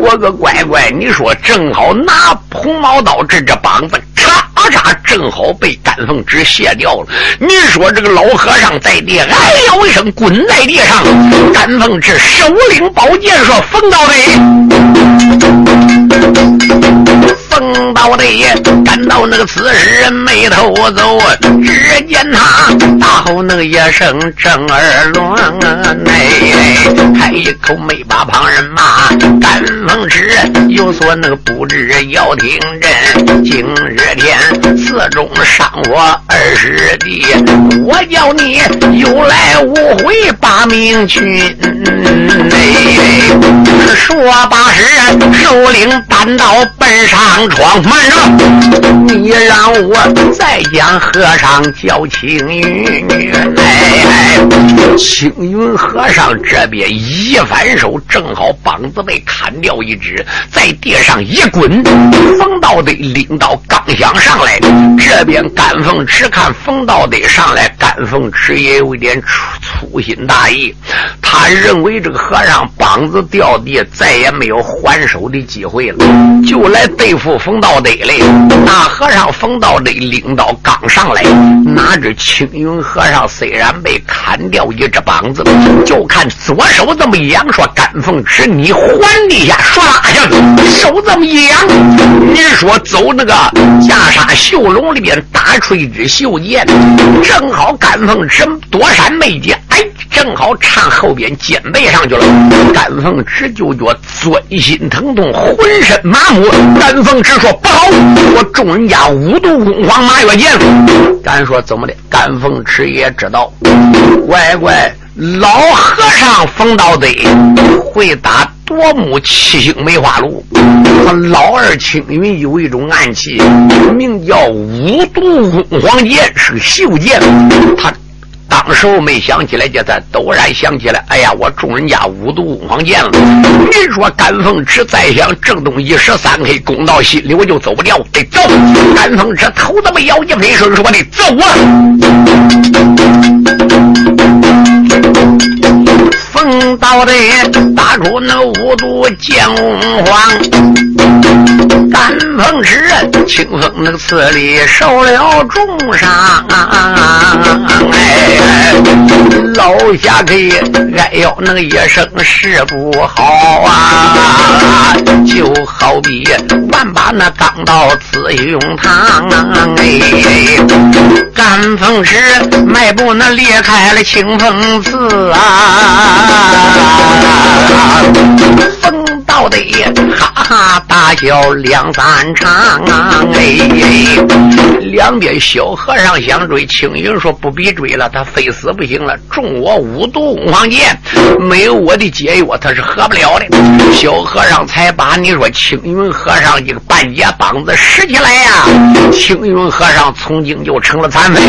[0.00, 7.06] 我个乖乖，你说正好拿红毛刀这这膀子，嚓嚓，正好被丹凤直卸掉了。
[7.38, 11.04] 你说这个老和尚在地哎呦一声滚在地上，
[11.52, 14.14] 丹凤直手领宝剑说：“冯道队。”
[17.54, 18.40] 冯道队
[18.84, 21.20] 赶到那个此时没头走，
[21.64, 25.40] 只见他大吼那一声正儿乱，
[26.08, 29.08] 哎，还一口没把旁人骂。
[29.40, 30.36] 赶风时
[30.68, 34.36] 有所那个不知要听真，今日天
[34.76, 37.24] 寺中伤我二师弟，
[37.84, 38.60] 我叫你
[38.98, 41.54] 有来无回把命去。
[42.50, 44.16] 哎，说
[44.48, 44.82] 罢时，
[45.32, 47.43] 首领单刀奔上。
[47.48, 48.16] 闯慢着，
[49.14, 49.94] 你让我
[50.32, 53.06] 再将和尚叫青云。
[53.56, 54.38] 哎，
[54.96, 61.82] 青云和尚这边一反手，正好膀子被砍掉一只，在地上一滚。
[62.38, 64.58] 冯道的领导刚想上来，
[64.98, 69.28] 这边甘凤池看冯道德上来，甘凤池也有一点粗
[69.90, 70.74] 粗心大意，
[71.20, 76.04] 他认为这个和尚膀子掉地，再也没有还手的机会了，
[76.46, 77.33] 就来对付。
[77.38, 78.20] 冯道德嘞，
[78.64, 81.22] 大和尚冯道德领刀刚上来，
[81.64, 85.44] 哪知青云和尚虽然被砍掉一只膀子，
[85.84, 90.34] 就看左手这么一扬，说：“甘凤池，你还地下说拉下去。”
[90.70, 91.58] 手这么一扬，
[92.32, 93.32] 你说走那个
[93.80, 96.66] 袈裟袖笼里边打出一支袖剑，
[97.22, 99.84] 正好甘凤池躲闪没及，哎。
[100.10, 102.24] 正好插后边肩背上去了，
[102.72, 103.92] 甘凤池就觉
[104.22, 106.48] 钻心疼痛，浑身麻木。
[106.78, 107.88] 甘凤只说：“不好，
[108.36, 110.52] 我中人家五毒公皇马月剑。”
[111.24, 111.94] 咱说怎么的？
[112.10, 113.50] 甘凤池也知道，
[114.28, 117.08] 乖乖，老和尚冯道德
[117.82, 120.44] 会打夺目七星梅花鹿，
[121.06, 123.40] 他老二青云有一种暗器，
[123.96, 127.18] 名叫五毒公皇剑，是个绣剑，
[127.78, 127.90] 他。
[128.54, 133.10] 当时我没想起来，叫他陡然想起来，哎呀，我中人家五毒五黄剑了。
[133.12, 138.38] 你说甘凤池再想正东一十三 K 攻到心里，我就走不掉，得走。
[138.94, 141.44] 甘凤池头这么摇一飞身，说：“的走啊！”
[146.34, 147.12] 冯道的
[147.76, 149.46] 打出那五毒剑
[150.04, 150.20] 黄。
[151.92, 152.82] 丹凤池，
[153.26, 156.10] 清风那个刺里受了重伤，
[157.92, 158.74] 哎，
[159.54, 160.50] 老下去
[160.96, 163.22] 哎呦，那个一声是不好
[163.62, 166.28] 啊，就好比
[166.72, 169.30] 万把那钢刀刺胸膛，
[169.76, 170.00] 哎，
[171.32, 172.16] 丹凤池
[172.66, 176.23] 迈步那裂开了清风刺啊，
[178.82, 179.03] 风
[179.44, 181.84] 道的哈哈大笑两。
[181.94, 183.22] 三场啊！
[183.34, 183.56] 哎，
[184.80, 189.16] 两边小和尚想追，青云说不必追了，他非死不行了。
[189.30, 190.98] 中我五毒五黄剑，
[191.38, 193.46] 没有我的解药，他是喝不了的。
[193.92, 198.66] 小和尚才把你说青云和尚这个半截膀子拾起来呀！
[199.12, 201.40] 青云和尚从今就成了残废。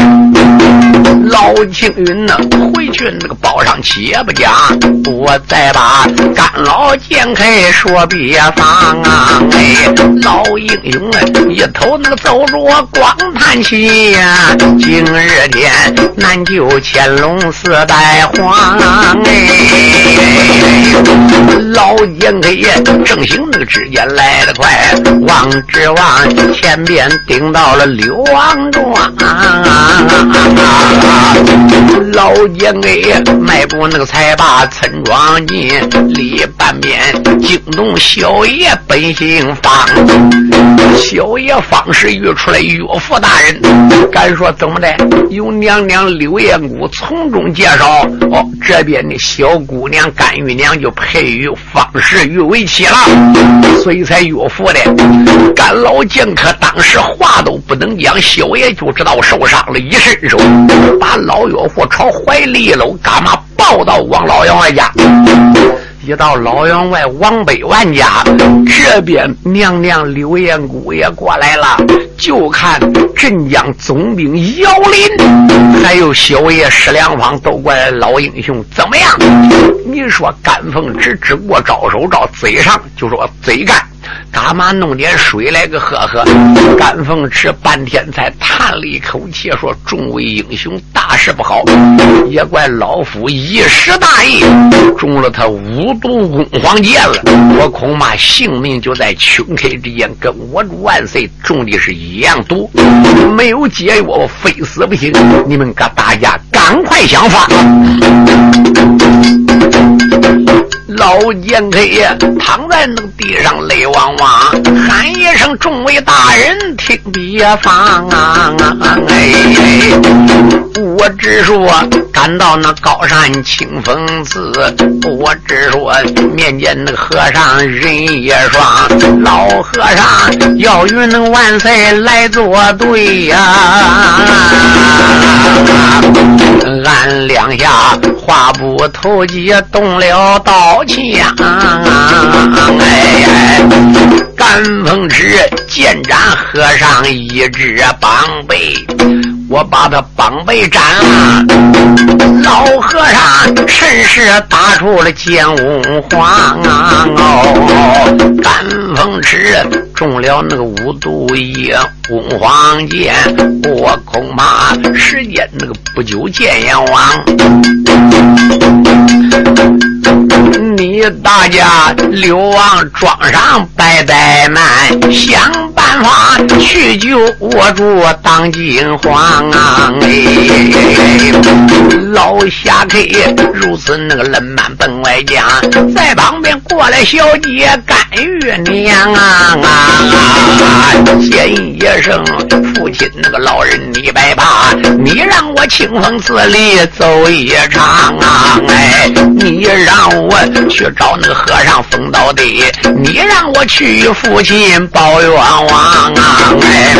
[1.27, 2.38] 老青云呢，
[2.73, 4.53] 回去那个包上气也不讲，
[5.05, 6.05] 我再把
[6.36, 9.41] 干老剑开说别放啊！
[9.52, 9.93] 哎。
[10.24, 11.19] 老英雄啊，
[11.50, 12.58] 一头那个走着
[12.91, 14.56] 光叹气呀！
[14.80, 15.71] 今日天
[16.15, 18.80] 难救乾隆四代皇
[19.24, 19.30] 哎！
[21.74, 24.95] 老剑客爷正行那个指尖来得快，
[25.28, 27.86] 望之望前边顶到了。
[27.86, 28.84] 刘王庄。
[32.13, 35.69] 老剑客爷迈步那个才把村庄进，
[36.10, 37.00] 里半边
[37.39, 39.71] 惊动小爷本姓方。
[40.95, 44.88] 小爷方世玉出来，岳父大人，敢说怎么的？
[45.29, 52.97] 由娘娘柳燕姑从中介绍，哦，这边的小姑娘甘玉娘就配与方世玉为妻了，
[53.83, 54.79] 所以才岳父的。
[55.53, 60.38] 甘老剑客当时话都不能讲，小爷就知道受伤了，一伸手
[60.99, 64.89] 把老岳父朝怀里一搂，干嘛抱到王老幺家？
[66.06, 68.24] 一到老员外王北万家，
[68.68, 71.78] 这边娘娘刘彦姑也过来了，
[72.15, 72.80] 就看
[73.15, 77.89] 镇江总兵姚林，还有小爷石良方都过来。
[77.89, 79.18] 老英雄怎么样？
[79.84, 83.76] 你说甘凤只只过招手，招嘴上就说嘴干。
[84.32, 86.24] 干嘛弄点水来个喝喝？
[86.78, 91.63] 甘凤池半天才叹了一口气，说：“众位英雄，大事不好！
[92.30, 94.44] 也怪老夫一时大意，
[94.98, 97.15] 中了他五毒攻黄剑了。
[97.60, 102.70] 我恐怕性命就在顷刻之间，跟我主万岁中的是一样毒，
[103.36, 105.12] 没有解药，我非死不行。
[105.48, 107.48] 你们各大家赶快想法！”
[110.88, 111.80] 老剑客
[112.39, 114.30] 躺在那地上泪汪汪，
[114.88, 118.54] 喊一声：“众位大人听别放啊！”
[119.10, 119.34] 哎，
[120.77, 121.69] 我只说
[122.11, 124.51] 赶到那高山清风寺，
[125.07, 125.93] 我只说
[126.33, 134.19] 面见那和尚人也双，老和尚要与那万岁来作对呀！
[136.83, 141.01] 俺两下话不投机，动了刀枪。
[142.79, 143.61] 哎，
[144.35, 148.11] 干风池剑斩和尚一只绑
[148.47, 148.75] 背，
[149.49, 151.45] 我把他绑背斩了。
[152.43, 159.56] 老和尚趁势打出了剑无黄哦，干风池
[159.93, 161.78] 中了那个五毒液。
[162.08, 163.15] 公黄剑，
[163.63, 167.25] 我恐怕时间那个不久见阎王。
[170.78, 174.63] 你大家流亡庄上拜拜慢，
[175.12, 175.51] 想
[176.03, 179.93] 法去救我主当今皇啊！
[180.01, 180.08] 哎，
[182.12, 182.97] 老侠客
[183.53, 185.43] 如此那个冷慢本外将，
[185.93, 189.67] 在旁边过来小姐甘玉娘啊啊！
[191.29, 191.75] 见一。
[192.01, 192.23] 声
[192.73, 198.60] 父亲那个老人，你别怕，你让我清风寺里走一场啊！
[198.67, 200.36] 哎，你让我
[200.69, 202.43] 去找那个和尚封道的，
[202.97, 205.85] 你让我去父亲报冤枉！
[205.86, 206.95] 啊哎，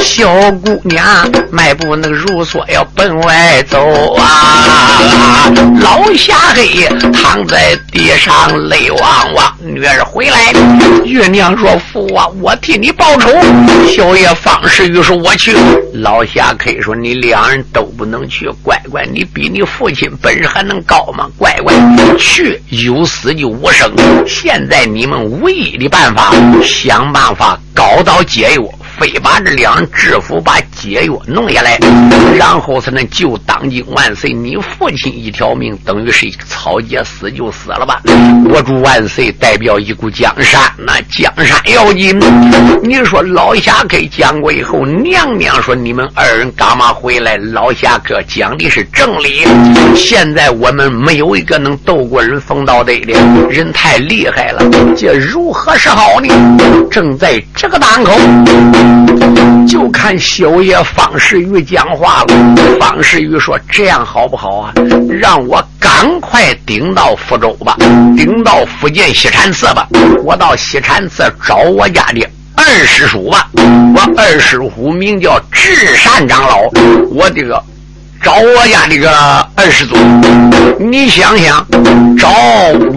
[0.00, 1.04] 小姑娘
[1.50, 5.50] 迈步那个如梭要奔外走啊！
[5.80, 10.52] 老侠黑躺在地上泪汪汪，女儿回来，
[11.04, 13.30] 月娘说父啊，我替你报仇，
[13.94, 14.26] 小爷。
[14.36, 15.56] 方世玉说：“我去。”
[15.94, 18.50] 老侠可以说：“你两人都不能去。
[18.62, 21.26] 乖乖，你比你父亲本事还能高吗？
[21.38, 21.72] 乖乖，
[22.18, 23.90] 去有死就无生。
[24.26, 28.72] 现在你们唯一的办法，想办法搞到好，解我。
[28.98, 31.78] 非把这两人制服，把解药弄下来，
[32.36, 38.00] 然后才能救当今万岁你父亲一条命，等于是一个草芥，死就死了吧。
[38.48, 42.18] 我主万岁代表一股江山，那江山要紧。
[42.82, 47.36] 你说老侠客讲过以后，娘娘说你们二人干嘛回来？
[47.36, 49.46] 老侠客讲的是正理。
[49.94, 53.12] 现在我们没有一个能斗过人冯道德的
[53.50, 54.62] 人，太厉害了，
[54.96, 56.28] 这如何是好呢？
[56.90, 58.12] 正在这个当口。
[59.66, 62.78] 就看小爷方世玉讲话了。
[62.78, 64.72] 方世玉说：“这样好不好啊？
[65.08, 67.76] 让我赶快顶到福州吧，
[68.16, 69.88] 顶到福建西禅寺吧。
[70.24, 73.48] 我到西禅寺找我家的二师叔吧。
[73.54, 76.60] 我二师叔名叫智善长老。
[77.10, 77.62] 我这个。”
[78.22, 79.10] 找我家这个
[79.54, 79.96] 二师祖，
[80.78, 81.66] 你想想，
[82.18, 82.28] 找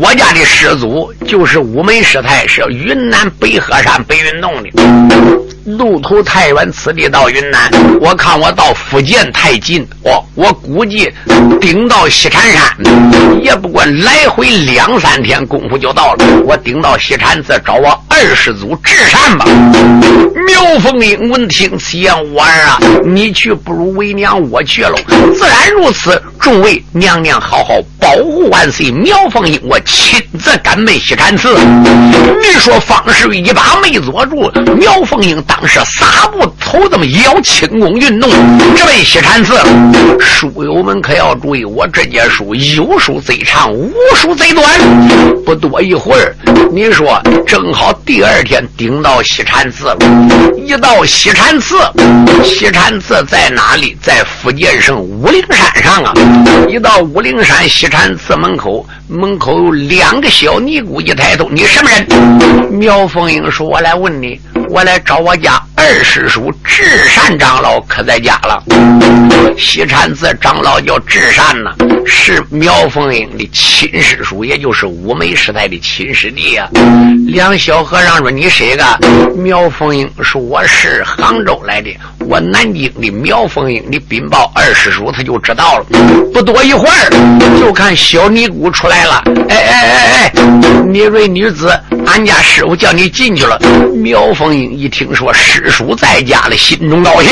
[0.02, 4.70] 我家的师祖就是五门师太，是云南北河山白云洞的。
[5.66, 7.70] 路途太远，此地到云南，
[8.02, 10.24] 我看我到福建太近哦。
[10.34, 11.12] 我估计
[11.62, 12.64] 顶到西禅山，
[13.44, 16.26] 也不过来回两三天功夫就到了。
[16.46, 19.46] 我顶到西禅寺找我二师祖智善吧。
[20.48, 24.98] 苗凤英闻听此言，我儿啊，你去不如为娘我去喽。
[25.36, 28.92] 自然如此，众位娘娘好好保护万岁。
[28.92, 31.56] 苗凤英，我亲自赶奔西禅寺。
[31.56, 38.30] 你说方世玉一把没坐住，苗凤英当时撒步头这么摇，轻功运动，
[38.76, 39.54] 直奔西禅寺。
[40.20, 44.66] 书友们可要注意，我这节书有书贼长，无书贼短。
[45.46, 46.36] 不多一会儿，
[46.72, 49.98] 你说正好第二天顶到西禅寺了。
[50.66, 51.76] 一到西禅寺，
[52.44, 53.98] 西禅寺在哪里？
[54.02, 56.14] 在福建省武陵山上啊！
[56.68, 62.74] 一到武陵山西禅寺门口，门口有两个小尼姑，一抬头，你什么人？
[62.74, 68.64] 苗凤英说：“我来问你，我来找我家二师叔智善长老，可在家了。
[69.58, 71.72] 西禅寺长老叫智善呐，
[72.06, 76.70] 是苗凤英的亲师叔，也就是五梅师太的亲师弟呀。
[77.28, 78.84] 两小和尚说：“你谁个？”
[79.36, 85.86] 苗凤英说：“我是杭州来的，我南京的苗凤英。”你禀报二师叔，他就知道了。
[86.32, 89.24] 不多一会儿，就看小尼姑出来了。
[89.50, 90.34] 哎哎哎哎，
[90.88, 91.78] 你瑞女子，
[92.10, 93.60] 俺家师傅叫你进去了。
[94.02, 97.32] 苗凤英一听说师叔在家了，心中高兴。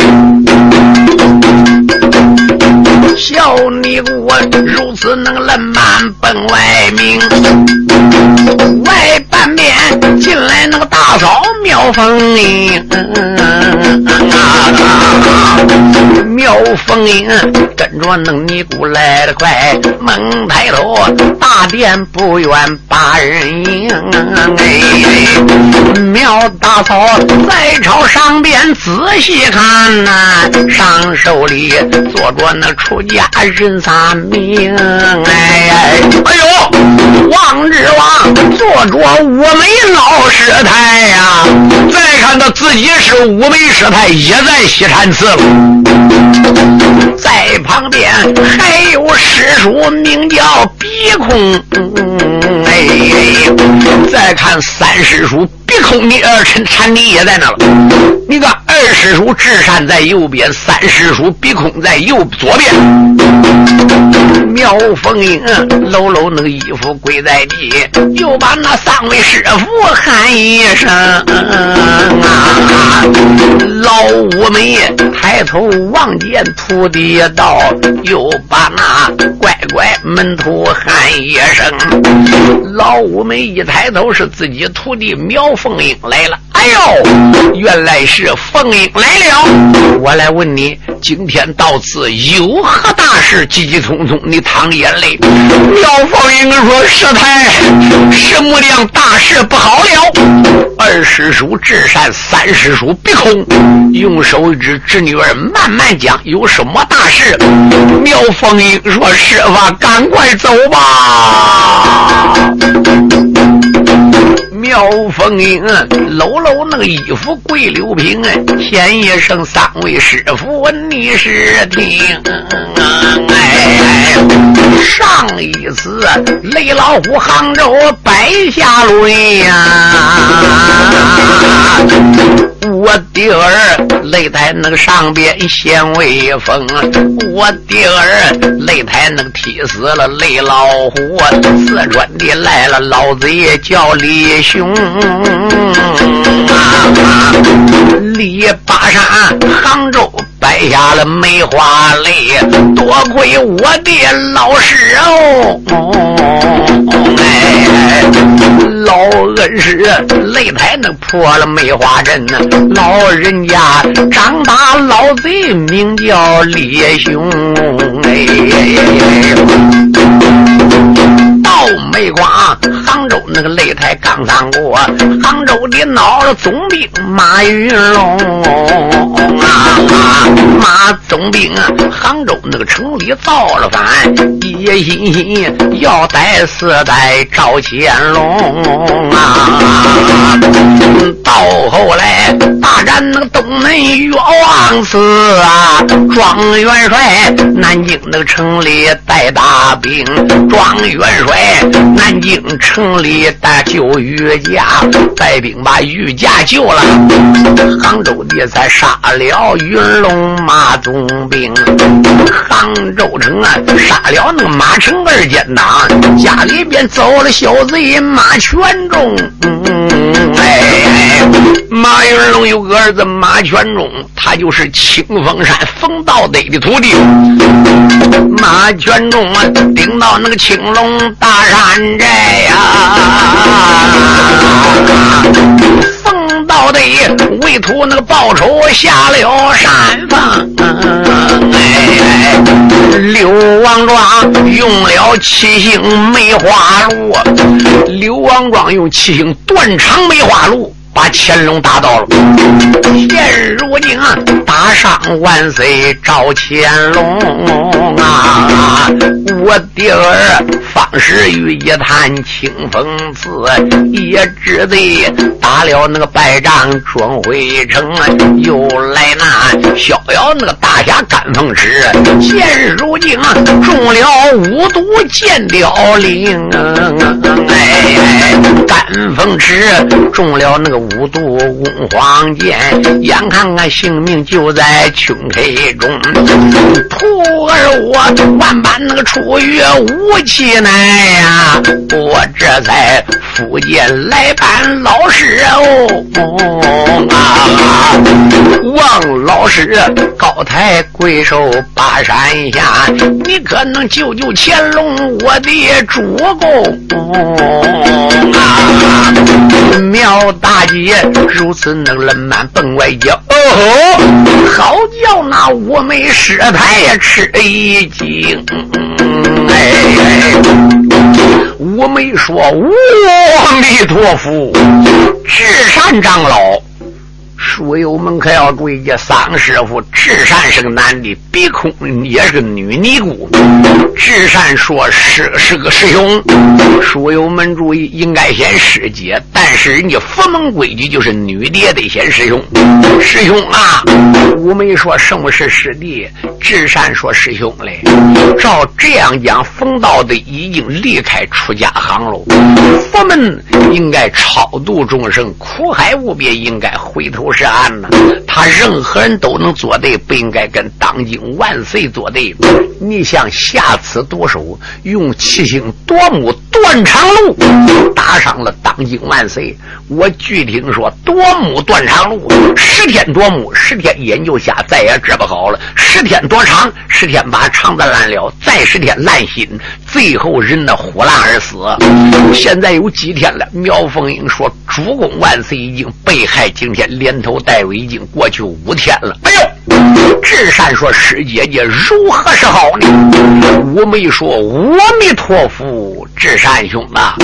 [3.18, 7.20] 小尼姑如此能冷慢奔外名，
[8.86, 9.76] 外半面
[10.20, 12.88] 进来那个大嫂苗凤英。
[16.36, 16.54] 苗
[16.86, 17.28] 凤英
[17.76, 20.96] 跟着那尼姑来得快，猛抬头，
[21.40, 22.50] 大殿不远
[22.88, 23.90] 把人迎。
[24.58, 27.20] 哎，苗大嫂
[27.50, 30.12] 在朝上边仔细看呐，
[30.70, 31.74] 上手里
[32.16, 33.28] 坐着那出家
[33.58, 34.76] 人三名。
[35.26, 35.72] 哎
[36.24, 41.44] 哎呦，王之王坐着五梅老师太呀，
[41.94, 45.38] 再看他自己是五眉师太，也在西禅寺了。
[47.18, 51.56] 在旁边还有师叔，名叫鼻空。
[52.66, 52.88] 哎，
[54.12, 55.48] 再看三师叔。
[55.68, 57.58] 鼻空，你二陈禅弟也在那了。
[58.30, 62.74] 你个二师叔智善在右边，三师叔鼻空在右左边。
[64.54, 65.44] 苗凤英
[65.92, 67.72] 搂搂那个衣服跪在地，
[68.16, 71.24] 又把那三位师傅喊一声啊！
[73.82, 74.78] 老五梅
[75.14, 77.60] 抬头望见徒弟道，
[78.04, 79.10] 又把那
[79.40, 82.74] 怪乖门徒喊一声。
[82.74, 85.56] 老五们一抬头是自己徒弟苗。
[85.58, 90.00] 凤英来了，哎呦，原来是凤英来了。
[90.00, 93.46] 我来问你，今天到此有何大事？
[93.46, 95.16] 急急匆匆，你淌眼泪。
[95.18, 97.46] 苗凤英说：“师太，
[98.12, 100.12] 什么样大事不好了？”
[100.80, 103.46] 二师叔智善，三师叔鼻空，
[103.94, 107.38] 用手指侄女儿慢慢讲，有什么大事？
[108.04, 112.34] 苗凤英说：“师傅，赶快走吧。”
[114.58, 115.64] 苗凤英
[116.18, 122.20] 搂搂那个衣服跪刘平哎，先一声三位师傅问，你是听
[123.30, 124.16] 哎，
[124.84, 126.04] 上一次
[126.42, 129.76] 雷老虎杭州摆下轮呀。
[132.70, 136.68] 我的儿擂台那个上边显威风，
[137.32, 141.18] 我的儿擂台那个踢死了雷老虎，
[141.66, 144.74] 四川的来了老贼叫李兄
[146.48, 147.34] 啊，
[148.16, 152.40] 李巴山杭州摆下了梅花泪，
[152.74, 153.92] 多亏我的
[154.34, 155.60] 老师哦，
[157.18, 157.22] 哎。
[158.86, 158.94] 老
[159.36, 159.84] 恩师
[160.34, 162.40] 擂台那破了梅花阵呐，
[162.74, 167.30] 老人家张大老贼名叫李雄
[168.04, 168.26] 哎。
[171.68, 172.26] 到梅光，
[172.86, 174.80] 杭州那个擂台刚上过，
[175.22, 178.42] 杭州的恼了总兵马云龙
[179.42, 179.76] 啊，
[180.62, 183.84] 马总兵啊，杭州那个城里造了反，
[184.42, 189.60] 一心心要逮四代赵乾隆啊。
[191.24, 191.34] 到
[191.70, 194.98] 后来大战那个东门岳王寺
[195.42, 200.06] 啊，庄元帅南京那个城里带大兵，
[200.48, 201.57] 庄元帅。
[201.96, 204.66] 南京城里大救御驾，
[205.16, 206.82] 带兵把御驾救了。
[207.82, 211.54] 杭州的才杀了云龙马总兵，
[212.50, 215.88] 杭州城啊杀了那个马成二奸党，
[216.18, 219.16] 家里边走了小贼马全忠。
[220.38, 221.28] 哎，
[221.70, 226.94] 马云龙有个儿子马全忠，他就是清风山冯道德的徒弟。
[228.40, 229.44] 马全忠啊，
[229.76, 232.06] 顶到那个青龙大山寨
[232.48, 232.52] 呀，
[236.04, 236.80] 奉道的
[237.44, 240.20] 为图那个报仇下了山峰。
[241.54, 242.42] 哎，
[243.14, 243.30] 刘
[243.62, 247.14] 王庄用了七星梅花鹿，
[247.88, 250.76] 刘王庄用七星断肠梅花鹿。
[250.98, 252.08] 把乾隆打倒了。
[253.08, 254.18] 现如今啊，
[254.48, 258.90] 打上万岁赵乾隆啊！
[259.46, 260.44] 我弟儿
[260.74, 263.30] 方世玉一探清风寺，
[263.92, 265.08] 也只得
[265.40, 267.88] 打了那个败仗转回城，
[268.42, 271.84] 又来那逍遥那个大侠甘凤池，
[272.20, 276.50] 现如今啊中了五毒剑凋零，
[277.50, 278.34] 哎，
[278.68, 279.64] 甘凤池
[280.12, 282.58] 中了那个五毒翁黄剑，
[283.02, 285.90] 眼看看性命就在穷黑中，
[286.90, 287.06] 徒
[287.46, 287.94] 儿我
[288.40, 289.60] 万般那个出于
[289.90, 290.70] 无气奈
[291.22, 291.62] 呀，
[291.92, 295.88] 我这才福建来办老师哦
[297.10, 297.16] 啊，
[298.76, 299.78] 王老师
[300.18, 302.16] 高抬贵手把山
[302.52, 302.88] 下，
[303.26, 306.02] 你可能救救乾隆我的主
[306.40, 306.64] 公
[308.34, 309.14] 啊！
[309.92, 310.77] 苗大姐
[311.30, 318.46] 如此能冷满本外叫，哦吼，好叫那五眉师太吃一惊。
[319.50, 319.54] 哎，
[321.58, 324.52] 五眉说：“阿弥陀佛，
[325.26, 326.62] 智善长老。”
[327.38, 331.72] 书友们可要注意，这桑师傅智善是个男的，比空
[332.04, 333.30] 也是个女尼姑。
[333.96, 336.24] 智善说是是个师兄，
[336.82, 342.44] 书友们注意，应该先师姐，但是人家佛门规矩就是女的也得先师兄。
[343.00, 343.84] 师兄啊，
[344.38, 346.08] 五梅说什么是师弟？
[346.42, 347.82] 智善说师兄嘞。
[348.40, 352.24] 照这样讲，冯道的已经离开出家行喽。
[352.92, 357.27] 佛门应该超度众生，苦海无边，应该回头。
[357.28, 357.90] 不是俺呐，
[358.26, 362.34] 他任何人都能做对，不应该跟当今万岁作对。
[362.80, 367.36] 你想下此毒手，用七星夺目断肠路，
[367.94, 369.54] 打伤了当今万岁。
[369.90, 375.60] 我据听说夺目断肠路，十天夺目，十天研究下再也治不好了。
[375.76, 379.46] 十天多长，十天把肠子烂了，再十天烂心，
[379.86, 381.58] 最后人的呼烂而死。
[382.34, 383.46] 现在有几天了？
[383.52, 387.17] 苗凤英说，主公万岁已经被害，今天连。
[387.22, 389.18] 头带我已经过去五天了。
[389.24, 392.88] 哎呦，智善说：“师姐姐如何是好呢？”
[393.76, 394.36] 五妹说
[394.78, 397.16] ：“阿弥陀佛，智善兄啊，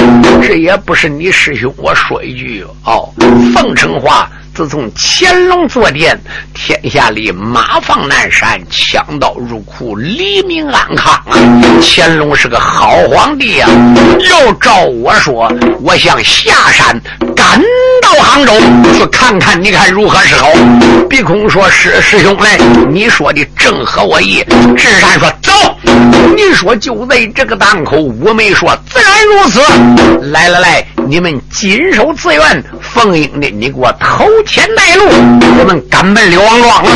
[0.41, 1.73] 这也不是你师兄。
[1.77, 3.09] 我说一句哦，
[3.53, 6.19] 奉承话。”自从乾隆坐殿，
[6.53, 11.35] 天下里马放南山，强盗入库，黎民安康啊！
[11.81, 13.67] 乾隆是个好皇帝呀！
[14.29, 15.51] 要照我说，
[15.81, 17.01] 我想下山
[17.35, 17.59] 赶
[18.03, 18.53] 到杭州
[18.93, 20.47] 去看看，你看如何是好？
[21.09, 22.55] 毕空说：“师师兄来，
[22.91, 24.45] 你说的正合我意。”
[24.77, 25.51] 智山说：“走。”
[26.37, 29.59] 你说就在这个档口，我没说，自然如此。
[30.31, 32.63] 来来来，你们谨守自愿。
[32.81, 35.05] 凤英的，你给我头前带路，
[35.59, 36.89] 我们赶奔刘王庄了。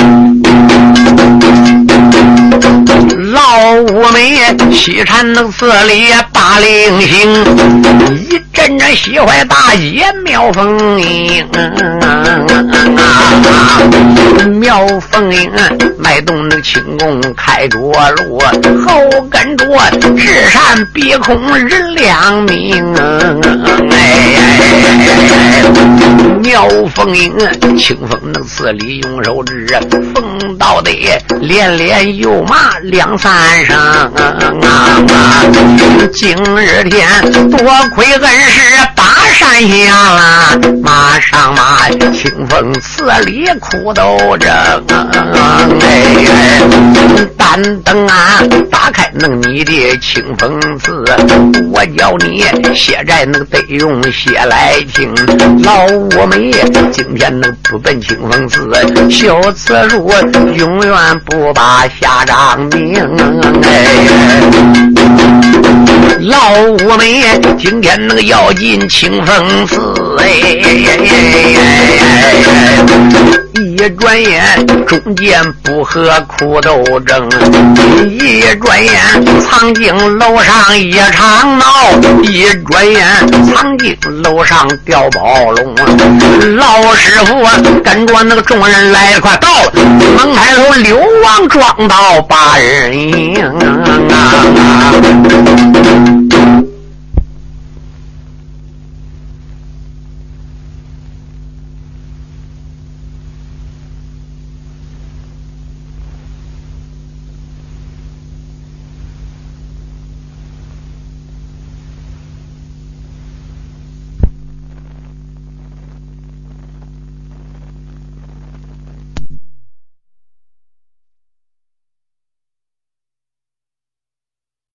[3.33, 4.35] 老五梅
[4.71, 7.43] 西禅那寺里把令行，
[8.29, 11.45] 一阵阵喜怀大姐妙凤英。
[14.59, 15.51] 妙凤英
[15.99, 18.39] 迈动那轻功开着路，
[18.85, 19.65] 后跟着
[20.15, 22.95] 智善鼻孔人两名。
[23.97, 24.03] 哎，
[26.41, 27.33] 妙凤英
[27.77, 29.67] 清风能刺里用手指，
[30.13, 30.91] 风到的
[31.41, 33.17] 连连又骂两。
[33.17, 34.11] 三声啊！
[34.15, 34.21] 啊,
[34.61, 35.01] 啊
[36.13, 37.07] 今日天
[37.49, 37.57] 多
[37.95, 38.61] 亏恩师
[39.37, 44.83] 山下了，马上马清风寺里苦斗着。
[45.79, 46.59] 哎，
[47.37, 51.05] 单等啊，打开弄你的清风寺，
[51.71, 55.13] 我叫你血债能得用血来听。
[55.63, 56.51] 老五梅
[56.91, 58.71] 今天能不奔清风寺，
[59.11, 60.11] 修此路
[60.55, 62.95] 永远不把下张名。
[63.61, 63.85] 哎，
[66.21, 67.21] 老五梅
[67.57, 70.25] 今天那个要进清风生死，哎，
[73.55, 77.27] 一转眼中间不和苦斗争，
[78.09, 78.95] 一转眼
[79.41, 81.65] 藏经楼上一场闹，
[82.23, 83.05] 一转眼
[83.53, 85.75] 藏经楼上吊宝龙。
[86.55, 87.45] 老师傅
[87.83, 93.35] 跟着那个众人来快到了，门开头刘王撞到八人营
[94.09, 94.23] 啊！